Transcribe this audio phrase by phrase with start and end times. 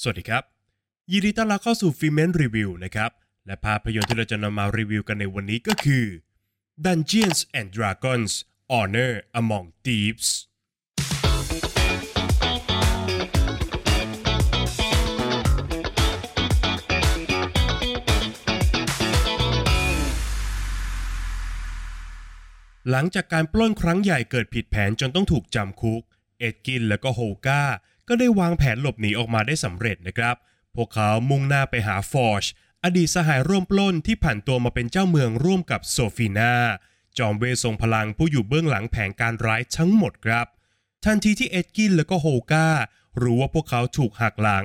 [0.00, 0.44] สวัสดีครับ
[1.10, 3.10] ยินดีต้อนรับเข้าสู่ฟิเมนรีวิวนะครับ
[3.46, 6.04] และภาพยนตร์ที่เราจะนำมารีวิวกันในวันนี้ก็คือ
[6.84, 8.32] Dungeons and Dragons
[8.74, 10.28] Honor Among Thieves
[22.90, 26.02] หลังจากการปล้นครั้งใหญ่เกิดผิดแผนจนต้องถูกจำคุก
[26.40, 27.62] เอ็ดกินและก็โฮก้า
[28.14, 30.36] ก็ได้วางแผนหลบหนีออกมาได้สำเร็จนะครับ
[30.74, 32.44] พวกเขามุ่งหน้าไปหาฟอร์ช
[32.84, 36.54] อดีตสหายร่วมปล้นที่ผ่านตัวมาเป็นเจ้าเมืองร่วมกับโซฟีนา
[37.18, 40.46] จอมเวททรงพลังผู้อยู่เบื้องหลังแผนการร้ายทั้งหมดครับ
[41.04, 42.68] ทันทีที่เอ็ดกินและก็โฮก้า
[43.22, 44.64] รู้ว่าพวกเขาถูกหักหลัง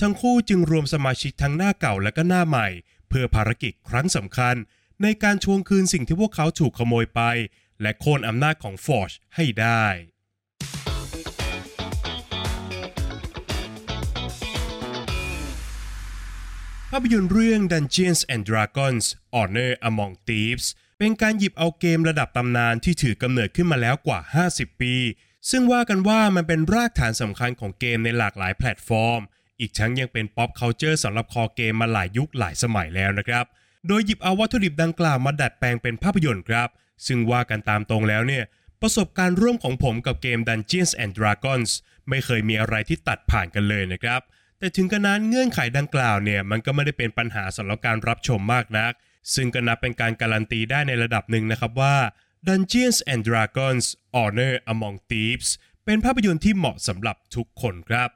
[0.00, 2.68] ทั้งคู่จึงรวมสมาชิกทั้งหน้าเก่าและก็หน้าใหม่
[3.08, 4.56] เพื่อภารกิจครั้งสำคัญ
[5.02, 7.20] ในการทวงคืนสิ่งที่พวกเขาถูกขโมยไป
[7.82, 20.66] และโค่นอำนาจของ Forge ให้ได้ ภาพยนตร์เรื่อง Dungeons and Dragons Honor Among Thieves
[20.98, 24.94] เป็นการหยิบเอาเกมระดับตำนานที่ถือกำเนิดขึ้นมาแล้วกว่า 50 ปี
[25.50, 29.20] ซึ่งว่ากันว่ามันเป็นรากฐานสำคัญของเกมในหลากหลายแพลตฟอร์ม
[29.60, 33.44] อีกทั้งยังเป็น pop culture สำหรับคอเกมมาหลายยุคหลายสมัยแล้วนะครับ
[33.88, 36.68] โดยหยิบเอาวัตถุดิบดังกล่าวมาดัดแปลงเป็นภาพยนตร์ครับ
[37.06, 38.44] ซึ่งว่ากันตามตรงแล้วเนี่ย
[38.80, 41.70] ประสบการณ์ร่วมของผมกับเกม Dungeons and Dragons
[42.08, 44.20] ไม่เคยมีอะไรที่ตัดผ่านกันเลยนะครับ
[44.58, 48.92] แต่ถึงกระนั้นเงื่อนไขดังกล่าวเนี่ยมันก็ไม่ได้เป็นปัญหาสำหรับการรับชมมากนัก
[49.34, 51.96] ซึ่งก็นับเป็นการการันตีได้ในระดับหนึ่งนะครับว่า
[52.48, 53.86] Dungeons and Dragons
[54.18, 55.50] Honor Among Thieves
[55.84, 58.10] เป็นภาพยนตร์ที่เหมาะสำหรับทุกคนครับ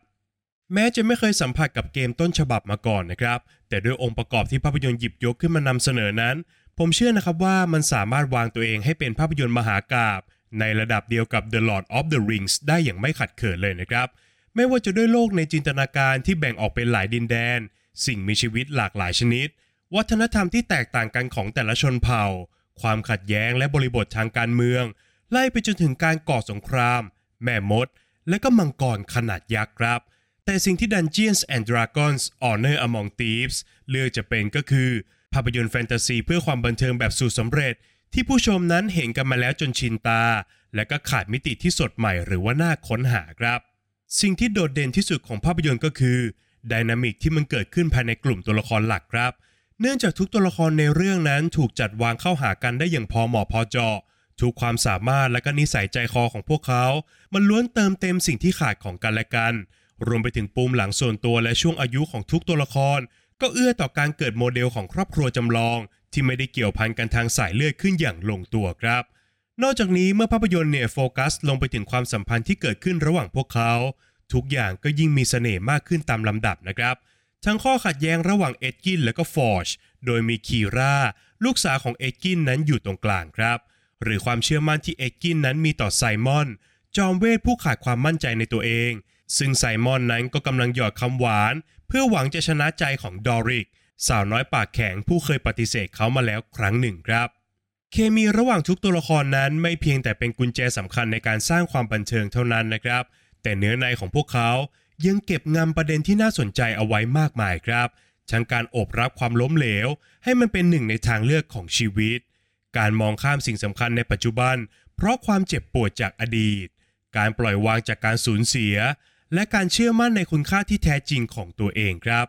[0.74, 6.36] แม้จะไม่เคยสัมผัสกับเกมต้นฉบับมาก่อนนะครับ แต่ด้วยองค์ประกอบที่ภาพยนตร์หยิบยกขึ้นมานำเสนอนั้น
[6.78, 10.20] ผมเชื่อนะครับว่ามันสามารถวางตัวเองให้เป็นภาพยนตร์มหากาบ
[10.60, 14.08] ในระดับเดียวกับ The Lord of the Rings ได้อย่างไม่ขัดเขินเลยนะครับ
[14.54, 17.60] ไม่ว่าจะด้วยโลกในจินตนาการที่แบ่งออกเป็นหลายดินแดน
[18.06, 19.48] สิ่งมีชีวิตหลากหลายชนิด
[19.94, 22.24] วัฒนธรรมที่แตกต่างกันของแต่ละชนเผ่า
[22.80, 24.84] ความขัดแย้งและบริบททางการเมือง
[25.30, 27.02] ไล่ไปจนถึงการก่อสงคราม
[27.42, 27.88] แม่มด
[28.28, 30.00] และก็มังกรขนาดยักษ์ครับ
[30.44, 33.58] แต่สิ่งที่ Dungeons and Dragons Honor Among Thieves
[33.90, 34.90] เลือกจะเป็นก็คือ
[35.32, 37.74] ภาพยนตร์แฟนตาซีเพื่อความบันเทิงแบบสูตรสำเร็จ
[38.12, 40.24] ที่ผู้ชมนั้นเห็นกันมาแล้วจนชินตา
[40.74, 43.60] และก็ขาดมิติที่สดใหม่หรือว่าน่าค้นหาครับ
[44.18, 46.18] สิ่งที่โดดเด่นที่สุดของภาพยนตร์ก็คือ
[46.72, 49.32] ดินามิกที่มันเกิดขึ้นภายในกลุ่มตัวละครหลักครับ
[49.80, 53.96] เนื่องจากทุกตัวละครในเรื่องนั้นถูกจัดวางเข้าหากันได้อย่างพอเหมาะพอเจาะ
[54.40, 56.84] ทุกความสามารถและก็นิสัยใจคอของพวกเขา
[57.34, 59.54] มันล้วนเติมเต็มสิ่งที่ขาดของกันและกัน
[60.06, 63.00] รวมไปถึงปูมหลังส่วนตัวและช่วงอายุของทุกตัวละคร
[63.40, 65.78] ก็เอื้อต่อการเกิดโมเดลของครอบครัวจำลอง
[66.12, 69.02] ที่ไม่ได้เกี่ยวพันกันทางสายเลือดขึ้นอย่างลงตัวครับ
[69.62, 73.72] นอกจากนี้เมื่อภาพยนตร์เนี่ยโฟกัสลงไปถึงความสัมพันธ์ที่เกิดขึ้นระหว่างพวกเขา
[74.32, 76.96] ทุกอย่างก็ยิ่งมีเสน่ห์มากขึ้นตามลำดับนะครับ
[77.44, 79.68] ทั้งข้อขัดแย้งระหว่างเอ็ดกินและก็ฟอร์ช
[80.06, 80.96] โดยมีคีรา
[81.44, 83.58] ลูกสาวของเอ็ดกินนั้นอยู่ตรงกลางครับ
[84.02, 86.48] หรือความเชื่อมั่นที่เอ็ดกินนั้นมีต่อไซมอน
[86.96, 88.92] จอมเวทผู้ขาดความมั่นใจในตัวเอง
[89.36, 91.54] ซึ่งไซมอนนั้นก็กำลังหยอดคำหวาน
[91.86, 93.68] เพื่อหวังจะชนะใจของดอริก
[94.06, 97.28] สาวน้อยปากแข็งผู้เคยปฏิเสธเขามาแล้วครั้งหนึ่งครับ
[97.92, 103.04] เคมีระหว่างทุกตัวละครนั้นไม่เพียงแต่เป็นกุญแจสำคัญในการสร้างความบันเทิงเท่านั้นนะครับ
[103.42, 104.50] แต่เนื้อในของพวกเขา
[105.06, 107.88] ยังเก็บงำประเด็นที่น่าสนใจเอาไว้มากมายครับ
[108.30, 109.88] ทั้งการโอบรับความล้มเหลว
[110.24, 112.18] ให้มันเป็นหนึ่งในทางเลือกของชีวิต
[112.78, 114.56] การมองข้ามสิ่งสำคัญในปัจจุบัน
[114.96, 116.66] เพราะความเจ็บปวดจากอดีต
[117.16, 118.76] การปล่อยวางจากการสูญเสีย
[119.34, 122.26] และการเชื่อมั่นในคุณค่าที่แท้จริงของตัวเองครับ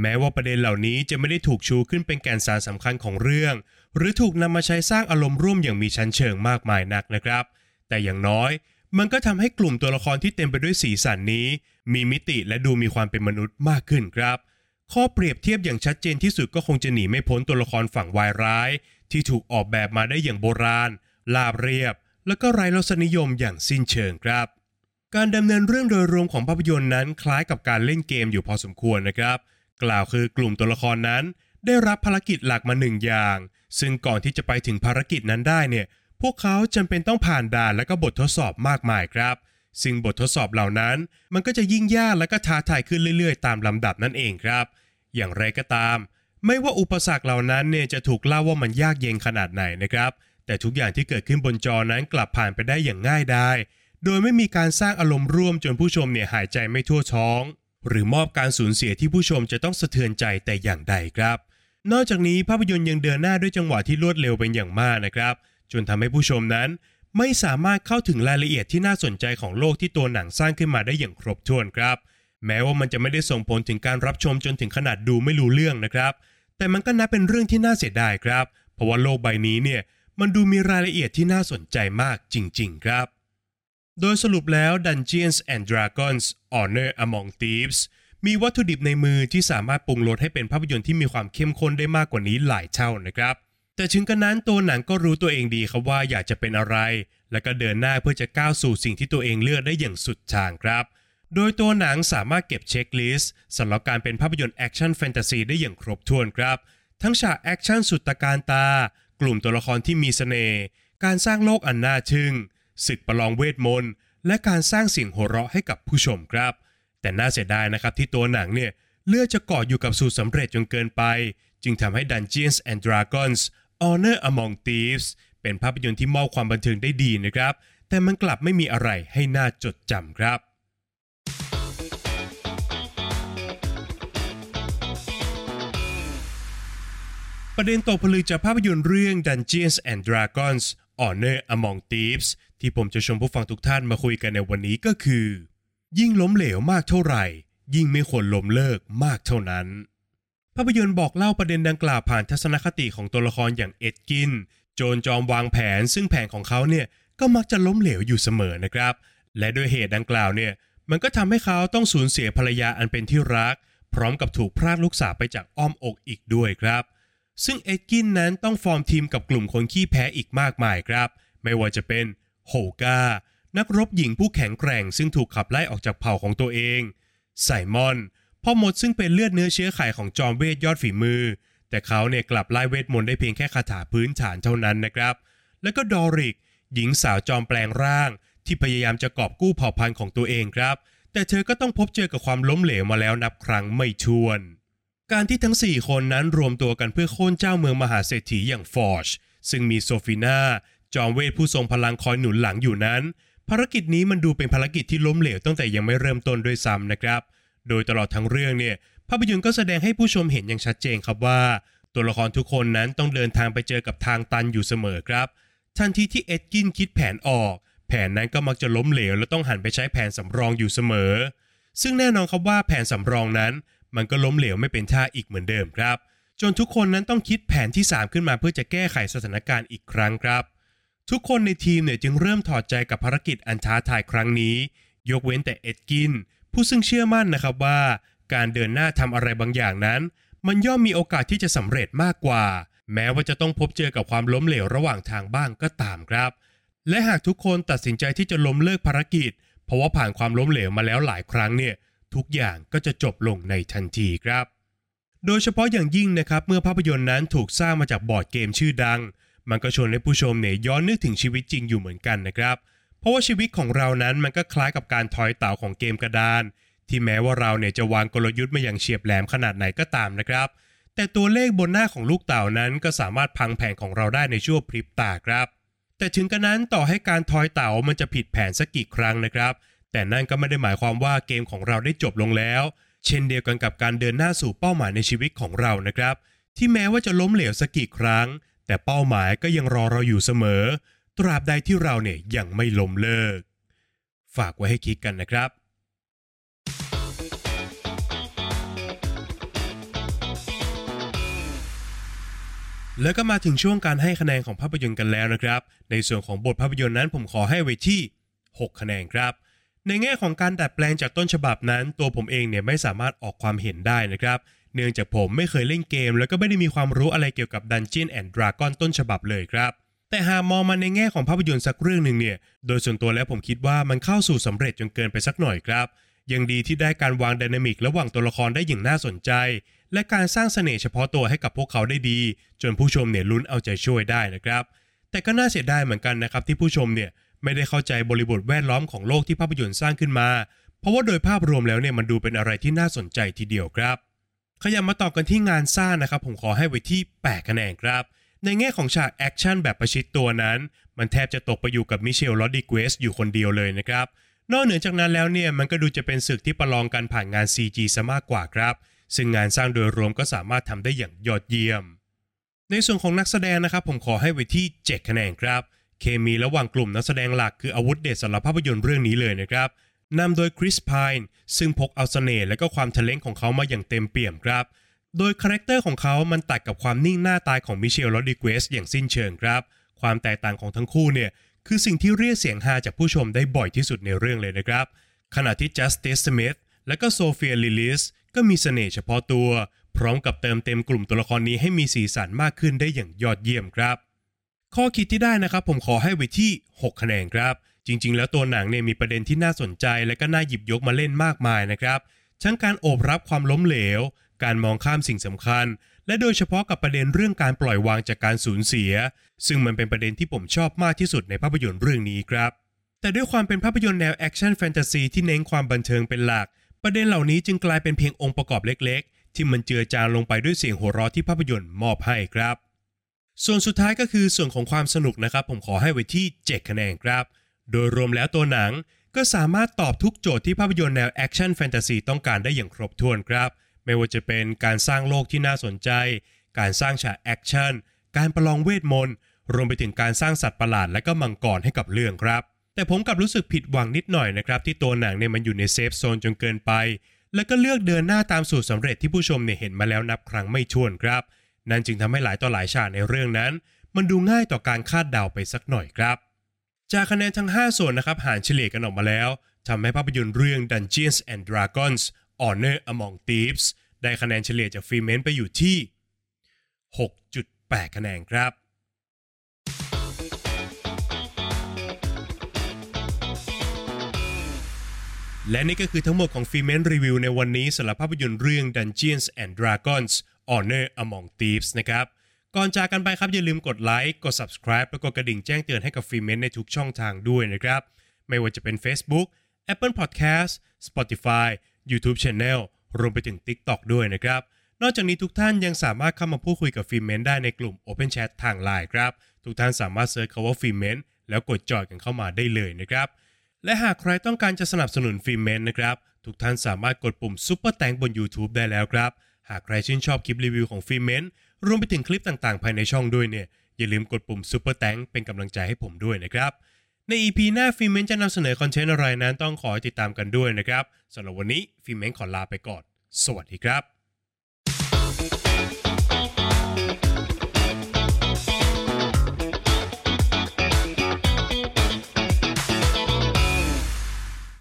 [0.00, 3.54] แม้ว่าประเด็นเหล่านี้จะไม่ได้ถูกชูขึ้นเป็นแกนสารสำคัญของเรื่อง
[3.96, 7.44] หรือถูกนำมาใช้สร้างอารมณ์ร่วมอย่างมีชั้นเชิงมากมายนักนะครับ
[7.88, 8.50] แต่อย่างน้อย
[8.98, 11.46] มันก็ทำให้กลุ่มตัวละครที่เต็มไปด้วยสีสันนี้
[11.92, 14.38] มีมิติและดูมีความเป็นมนุษย์มากขึ้นครับ
[14.92, 18.70] ข้อเปรียบเทียบอย่างชัดเจนที่สุดก็คงจะหนีไม่พ้นตัวละครฝั่งวายร้าย
[19.10, 20.90] ที่ถูกออกแบบมาได้อย่างโบราณ
[21.34, 21.94] ลาบเรียบ
[22.26, 24.46] แล้วก็ไร้รสนิยมอย่างสิ้นเชิงครับ
[25.14, 29.38] การดำเนินเรื่องโดยรวมของภาพยนตร์นั้นคล้ายกับการเล่นเกมอยู่พอสมควรนะครับ
[29.82, 31.24] กล่าวคือกลุ่มตัวละครนั้น
[31.66, 33.38] ได้รับภารกิจหลักมาหนึ่งอย่าง
[33.78, 35.86] ซึ่งก่อนที่จะไปถึงภารกิจนั้นได้เนี่ย
[36.22, 39.36] พวกเขาจำเป็นต้องผ่านด่านและก็บททดสอบมากมายครับ
[39.82, 40.96] ซึ่งบททดสอบเหล่านั้น
[41.34, 44.64] มันก็จะยิ่งยากและก็ท้าทายขึ้นเรื่อยๆ ตามลำดับนั่นเองครับ
[45.16, 45.98] อย่างไรก็ตาม
[46.46, 50.10] ไม่ว่าอุปสรรคเหล่านั้นเนี่ยจะถูกเล่าว่ามันยากเย็นขนาดไหนนะครับ
[50.46, 53.56] แต่ทุกอย่างที่เกิดขึ้นบนจอนั้นกลับผ่านไปได้อย่างง่ายดาย
[54.04, 57.42] โดยไม่มีการสร้างอารมณ์ร่วมจนผู้ชมเนี่ยหายใจไม่ทั่วท้อง
[57.88, 61.38] หรือมอบการสูญเสียที่ผู้ชมจะต้องสะเทือนใจแต่อย่างใดครับ
[61.90, 65.34] นอกจากนี้ภาพยนตร์ยังเดินหน้าด้วยจังหวะที่รวดเร็วเป็นอย่างมากนะครับ
[65.72, 66.68] จนทำให้ผู้ชมนั้น
[67.18, 71.96] ไม่สามารถเข้าถึงรายละเอียดที่น่าสนใจของโลกที่ตัวหนังสร้างขึ้นมาได้อย่างครบถ้วนครับ
[72.46, 76.12] แม้ว่ามันจะไม่ได้ส่งผลถึงการรับชมจนถึงขนาดดูไม่รู้เรื่องนะครับ
[76.56, 78.44] แต่มันก็นับเป็นเรื่องที่น่าเสียดายครับ
[78.74, 79.82] เพราะว่าโลกใบนี้เนี่ย
[80.20, 83.06] มันดูมีรายละเอียดที่น่าสนใจมากจริง ๆ ครับ
[84.00, 86.24] โดยสรุปแล้ว Dungeons and Dragons
[86.56, 87.78] Honor Among Thieves
[88.26, 93.34] มีวัตถุดิบในมือที่สามารถปรุงรสให้เป็นภาพยนตร์ที่มีความเข้มข้นได้มากกว่านี้หลายเท่านะครับ
[93.76, 96.76] แต่ถึงกระนั้นตัวหนังก็รู้ตัวเองดีครับว่าอยากจะเป็นอะไร
[97.32, 100.84] และก็เดินหน้าเพื่อจะก้าวสู่สิ่งที่ตัวเองเลือกได้อย่างสุดทางครับ
[101.34, 106.58] โดยตัวหนังสามารถเก็บ checklist สำหรับการเป็นภาพยนตร์แอคชั่นแฟนตาซีได้อย่างครบถ้วนครับ
[107.02, 108.66] ทั้งฉากแอคชั่นสุดตระการตา
[109.20, 110.60] กลุ่มตัวละครที่มีเสน่ห์
[111.04, 112.32] การสร้างโลกอันน่าทึ่ง
[112.86, 113.92] ศึกประลองเวทมนต์
[114.26, 116.52] และการสร้างเสียงหัวเราะให้กับผู้ชมครับ
[117.02, 118.70] แต่น่าเสียดายนะครับที่ตัวหนังเนี่ย
[119.08, 121.02] เลือกจะเกาะอยู่กับสูตรสำเร็จจนเกินไป
[121.62, 123.40] จึงทำให้ Dungeons and Dragons
[123.84, 125.06] Honor Among Thieves
[125.42, 127.54] เป็นภาพยนตร์ที่มอบความบันเทิงได้ดีนะครับ
[127.88, 130.38] แต่มันกลับไม่มีอะไรให้น่าจดจำครับ
[137.56, 140.64] ประเด็นตกผลึกจากภาพยนตร์เรื่อง Dungeons and Dragons
[141.02, 142.28] Honor Among Thieves
[142.60, 145.26] ที่ผมจะชวนผู้ฟังทุกท่านมาคุยกันในวันนี้ก็คือ
[145.98, 147.24] ยิ่งล้มเหลวมากเท่าไหร่
[147.74, 149.66] ยิ่งไม่ควรล้มเลิกมากเท่านั้น
[150.56, 154.30] ภาพยนตร์บอกเล่าประเด็นดังกล่าวผ่านทัศนคติของตัวละครอย่างเอ็ดกิน
[154.74, 156.86] โจรจอมวางแผนซึ่งแผนของเขาเนี่ย
[157.20, 158.94] ก็มักจะล้มเหลวอยู่เสมอนะครับ
[159.38, 160.52] และด้วยเหตุดังกล่าวเนี่ย
[160.90, 163.54] มันก็ทำให้เขาต้องสูญเสียภรรยาอันเป็นที่รัก
[163.94, 166.82] พร้อมกับถูกพรากลูกสาวไปจากอ้อมอกอีกด้วยครับ
[167.44, 171.08] ซึ่งเอ็ดกินนั้นต้องฟอร์มทีมกับกลุ่มคนขี้แพ้อีกมากมายครับ
[171.42, 172.04] ไม่ว่าจะเป็น
[172.48, 173.00] โฮกา
[173.58, 176.80] นักรบหญิงผู้แข็งแกร่งซึ่งถูกขับไล่ออกจากเผ่าของตัวเอง
[177.42, 177.96] ไซมอน
[178.42, 181.22] พ่อมดซึ่งเป็นเลือดเนื้อเชื้อไขของจอมเวทยอดฝีมือ
[181.70, 185.14] แต่เขาเนี่ยกลับไล่เวทมนต์ได้เพียงแค่คาถาพื้นฐานเท่านั้นนะครับ
[185.62, 186.36] แล้วก็ดอริก
[186.74, 188.10] หญิงสาวจอมแปลงร่าง
[188.46, 190.76] ที่พยายามจะกอบกู้เผ่าพันธุ์ของตัวเองครับ
[191.12, 194.40] แต่เธอก็ต้องพบเจอกับความล้มเหลวมาแล้วนับครั้งไม่ถ้วน
[195.12, 199.08] การที่ทั้ง 4 คนนั้นรวมตัวกันเพื่อโค่นเจ้าเมืองมหาเศรษฐีอย่างฟอร์ช
[199.50, 200.38] ซึ่งมีโซฟีนา
[200.94, 203.02] จอมเวทผู้ทรงพลังคอยหนุนหลังอยู่นั้น
[203.54, 207.20] ภารกิจนี้มันดูเป็นภารกิจที่ล้มเหลวตั้งแต่ยังไม่เริ่มต้นด้วยซ้ำนะครับ
[207.68, 208.74] โดยตลอดทั้งเรื่องเนี่ย
[209.08, 211.42] ภาพยนตร์ก็แสดงให้ผู้ชมเห็นอย่างชัดเจนครับว่า
[211.94, 215.26] ตัวละครทุกคนนั้นต้องเดินทางไปเจอกับทางตันอยู่เสมอครับ
[215.78, 217.54] ทันทีที่เอ็ดกินคิดแผนออก
[217.88, 221.12] แผนนั้นก็มักจะล้มเหลวและต้องหันไปใช้แผนสำรองอยู่เสมอ
[221.82, 223.52] ซึ่งแน่นอนครับว่าแผนสำรองนั้น
[223.96, 225.96] มันก็ล้มเหลวไม่เป็นท่าอีกเหมือนเดิมครับ
[226.40, 230.44] จนทุกคนนั้นต้องคิดแผนที่ 3 ขึ้นมาเพื่อจะแก้ไขสถานการณ์อีกครั้งครับ
[231.10, 234.56] ทุกคนในทีมเนี่ยจึงเริ่มถอดใจกับภารกิจอันท้าทายครั้งนี้
[235.10, 236.12] ยกเว้นแต่เอ็ดกิน
[236.52, 237.80] ผู้ซึ่งเชื่อมั่นนะครับว่า
[238.34, 240.00] การเดินหน้าทำอะไรบางอย่างนั้น
[240.46, 242.44] มันย่อมมีโอกาสที่จะสำเร็จมากกว่า
[242.94, 246.30] แม้ว่าจะต้องพบเจอกับความล้มเหลวระหว่างทางบ้างก็ตามครับ
[246.88, 249.30] และหากทุกคนตัดสินใจที่จะล้มเลิกภารกิจ
[249.64, 251.74] เพราะว่าผ่านความล้มเหลวมาแล้วหลายครั้งเนี่ย
[252.14, 254.44] ทุกอย่างก็จะจบลงในทันทีครับ
[255.26, 259.00] โดยเฉพาะอย่างยิ่งนะครับเมื่อภาพยนตร์นั้นถูกสร้างมาจากบอร์ดเกมชื่อดัง
[259.50, 262.56] มันก็ชวนให้ผู้ชมเนี่ยย้อนนึกถึงชีวิตจริงอยู่เหมือนกันนะครับ
[262.98, 266.42] เพราะว่าชีวิตของเรานั้นมันก็คล้ายกับการทอยเต่าของเกมกระดาน
[266.88, 270.48] ที่แม้ว่าเราเนี่ยจะวางกลยุทธ์มาอย่างเฉียบแหลมขนาดไหนก็ตามนะครับ
[270.94, 275.46] แต่ตัวเลขบนหน้าของลูกเต่านั้นก็สามารถพังแผนของเราได้ในชั่วพริบตาครับ
[275.98, 279.52] แต่ถึงกระนั้นต่อให้การทอยเต่ามันจะผิดแผนสักกี่ครั้งนะครับ
[279.92, 282.62] แต่นั่นก็ไม่ได้หมายความว่าเกมของเราได้จบลงแล้ว
[283.06, 286.14] เช่นเดียวกันกับการเดินหน้าสู่เป้าหมายในชีวิตของเรานะครับ
[286.56, 288.26] ที่แม้ว่าจะล้มเหลวสักกี่ครั้ง
[288.66, 290.62] แต่เป้าหมายก็ยังรอเราอยู่เสมอ
[291.18, 293.38] ตราบใดที่เราเนี่ยยังไม่ล้มเลิก
[294.36, 295.50] ฝากไว้ให้คิดกันนะครับ
[303.02, 308.00] แล้วก็มาถึงช่วงการให้คะแนนของภาพยนตร์กันแล้วนะครับ ในส่วนของบทภาพยนตร์นั้นผมขอให้ไว้ที่
[308.40, 309.32] 6 คะแนนครับ
[309.86, 314.38] ในแง่ของการดัดแปลงจากต้นฉบับนั้น ตัวผมเองเนี่ยไม่สามารถออกความเห็นได้นะครับ
[314.74, 319.72] เนื่องจากผมไม่เคยเล่นเกม แล้วก็ไม่ได้มีความรู้อะไรเกี่ยวกับ Dungeon and Dragon ต้นฉบับเลยครับ
[320.10, 322.36] แต่หากมองมาในแง่ของภาพยนตร์สักเรื่องหนึ่งเนี่ย
[322.66, 325.86] โดยส่วนตัวแล้วผมคิดว่ามันเข้าสู่สำเร็จจนเกินไปสักหน่อยครับ
[326.32, 329.30] ยังดีที่ได้การวางไดนามิกระหว่างตัวละครได้อย่างน่าสนใจ
[329.92, 332.20] และการสร้างเสน่ห์เฉพาะตัวให้กับพวกเขาได้ดี
[332.62, 334.62] จนผู้ชมเนี่ยลุ้นเอาใจช่วยได้นะครับ
[335.10, 337.10] แต่ก็น่าเสียดายเหมือนกันนะครับที่ผู้ชมเนี่ย
[337.42, 340.28] ไม่ได้เข้าใจบริบทแวดล้อมของโลกที่ภาพยนตร์สร้างขึ้นมา
[340.80, 343.96] เพราะว่าโดยภาพรวมแล้วเนี่ยมันดูเป็นอะไรที่น่าสนใจทีเดียวครับ
[344.64, 348.02] ขยับมาต่อกันที่งานสร้างนะครับ ผมขอให้ไว้ที่ 8 คะแนนครับ
[348.44, 350.58] ในแง่ของฉากแอคชั่นแบบประชิดตัวนั้น
[350.98, 354.06] มันแทบจะตกไปอยู่กับมิเชล โรดริเกซอยู่คนเดียวเลยนะครับ
[354.52, 358.74] นอกเหนือจากนั้นแล้วเนี่ยมันก็ดูจะเป็นศึกที่ประลองกันผ่านงาน CG ซะมากกว่าครับ
[359.16, 361.84] ซึ่งงานสร้างโดยรวมก็สามารถทำได้อย่างยอดเยี่ยม
[362.70, 365.62] ในส่วนของนักแสดงนะครับผมขอให้ไว้ที่ 7 คะแนนครับ
[366.00, 369.68] เคมีระหว่างกลุ่มนักแสดงหลักคืออาวุธเด็ดสำหรับภาพยนตร์เรื่องนี้เลยนะครับ
[370.18, 371.26] นำโดยคริสพายน์
[371.58, 374.64] ซึ่งพกเอาเสน่ห์และก็ความทะเล้นของเขามาอย่างเต็มเปี่ยมครับ
[375.18, 379.62] โดย character ของเขามันตัดกับความนิ่งหน้าตายของมิเชลโรดริเกซอย่างสิ้นเชิงครับ
[380.00, 381.30] ความแตกต่างของทั้งคู่เนี่ย
[381.66, 384.86] คือสิ่งที่เรียกเสียงฮาจากผู้ชมได้บ่อยที่สุดในเรื่องเลยนะครับ
[385.36, 386.56] ขณะที่จัสติซ สมิธ
[386.88, 388.02] และก็โซเฟียลิลิส
[388.34, 389.48] ก็มีเสน่ห์เฉพาะตัว
[389.96, 393.96] พร้อมกับเติมเต็มกลุ่มตัวละครนี้ให้มีสีสันมากขึ้นได้อย่างยอดเยี่ยมครับ
[394.74, 396.50] ข้อคิดที่ได้นะครับผมขอให้ไว้ที่
[396.80, 397.54] 6 คะแนนครับ
[397.86, 402.00] จริง ๆ แล้วตัวหนังเนี่ยมีประเด็นที่น่าสนใจและก็น่าหยิบยกมาเล่นมากมายนะครับ
[402.42, 404.00] ทั้งการโอบรับความล้มเหลว
[404.42, 405.66] การมองข้ามสิ่งสำคัญ
[406.06, 408.92] และโดยเฉพาะกับประเด็นเรื่องการปล่อยวางจากการสูญเสีย
[409.46, 412.50] ซึ่งมันเป็นประเด็นที่ผมชอบมากที่สุดในภาพยนตร์เรื่องนี้ครับ
[413.00, 416.46] แต่ด้วยความเป็นภาพยนตร์แนวแอคชั่นแฟนตาซีที่เน้นความบันเทิงเป็นหลัก
[416.82, 422.56] ประเด็นเหล่านี้จึงกลายเป็นเพียงองค์ประกอบเล็ก ๆ ที่มันเจือจางลงไปด้วยเสียงหัวเราะที่ภาพยนตร์มอบให้ครับ
[423.44, 427.24] ส่วนสุดท้ายก็คือส่วนของความสนุกนะครับ ผมขอให้ไว้ที่ 7 คะแนนครับ
[427.70, 428.72] โดยรวมแล้วตัวหนัง
[429.16, 433.50] ก็สามารถตอบทุกโจทย์ที่ภาพยนตร์แนวแอคชั่นแฟนตาซีต้องการได้อย่างครบถ้วนครับ
[433.84, 435.90] ไม่ว่าจะเป็นการสร้างโลกที่น่าสนใจ
[436.58, 437.72] การสร้างฉากแอคชั่น
[438.16, 439.14] การประลองเวทมนต์
[439.54, 442.42] รวมไปถึงการสร้างสัตว์ประหลาดและก็มังกรให้กับเรื่องครับ
[442.74, 446.72] แต่ผมกลับรู้สึกผิดหวังนิดหน่อยนะครับ ที่ตัวหนังเนี่ยมันอยู่ในเซฟโซนจนเกินไป
[447.34, 451.22] แล้วก็เลือกเดินหน้าตามสูตรสำเร็จที่ผู้ชมเนี่ยเห็นมาแล้วนับครั้งไม่ถ้วนครับ
[451.70, 453.52] นั่นจึงทำให้หลายต่อหลายฉากในเรื่องนั้น
[453.96, 456.16] มันดูง่ายต่อการคาดเดาไปสักหน่อยครับ
[456.92, 459.28] จากคะแนนทั้ง 5 ส่วนนะครับหารเฉลี่ยกันออกมาแล้ว
[459.68, 462.02] ทำให้ภาพยนตร์เรื่อง Dungeons and Dragons
[462.44, 463.64] Honor Among Thieves
[464.02, 465.76] ได้คะแนนเฉลี่ยจากฟรีเมนไปอยู่ที่
[467.06, 468.52] 6.8 คะแนนครับ
[475.50, 480.12] และนี่ก็คือทั้งหมดของฟีเมนรีวิวในวันนี้สำหรับภาพยนตร์เรื่อง Dungeons and Dragons
[480.52, 482.06] Honor Among Thieves นะครับ
[482.56, 487.82] ก่อนจากกันไปครับอย่าลืมกดไลค์กด subscribe และกดกระดิ่งแจ้งเตือนให้กับฟีเมนในทุกช่องทางด้วยนะครับ
[488.28, 489.26] ไม่ว่าจะเป็น Facebook
[489.72, 490.52] Apple Podcast
[490.86, 491.48] Spotify
[491.90, 492.60] YouTube Channel
[492.98, 494.40] รวมไปถึง TikTok ด้วยนะครับ
[494.82, 499.12] นอกจากนี้ทุกท่านยังสามารถเข้ามาพูดคุยกับ Filmment ได้ในกลุ่ม Open Chat ทางไลน์ครับ
[499.44, 500.96] ทุกท่านสามารถ search คำว่า Filmment
[501.28, 503.08] แล้วกด join กันเข้ามาได้เลยนะครับ
[503.64, 509.10] และหากใครต้องการจะสนับสนุน Filmment นะครับ ทุกท่านสามารถกดปุ่ม Super Thanks บน YouTube ได้แล้วครับ
[509.50, 511.24] หากใครชื่นชอบคลิปรีวิวของ Filmment
[511.66, 513.46] รวมไปถึงคลิปต่างๆ ภายในช่องด้วยเนี่ย
[513.78, 516.52] อย่าลืมกดปุ่ม Super Thanks เป็นกำลังใจให้ผมด้วยนะครับ
[517.08, 522.82] ใน EP หน้า Filmment จะนำเสนอ content อะไรนั้นต้องขอติดตามกันด้วยนะครับสำหรับวันนี้ Filmment ขอลาไปก่อน
[523.24, 523.91] สวัสดีครับ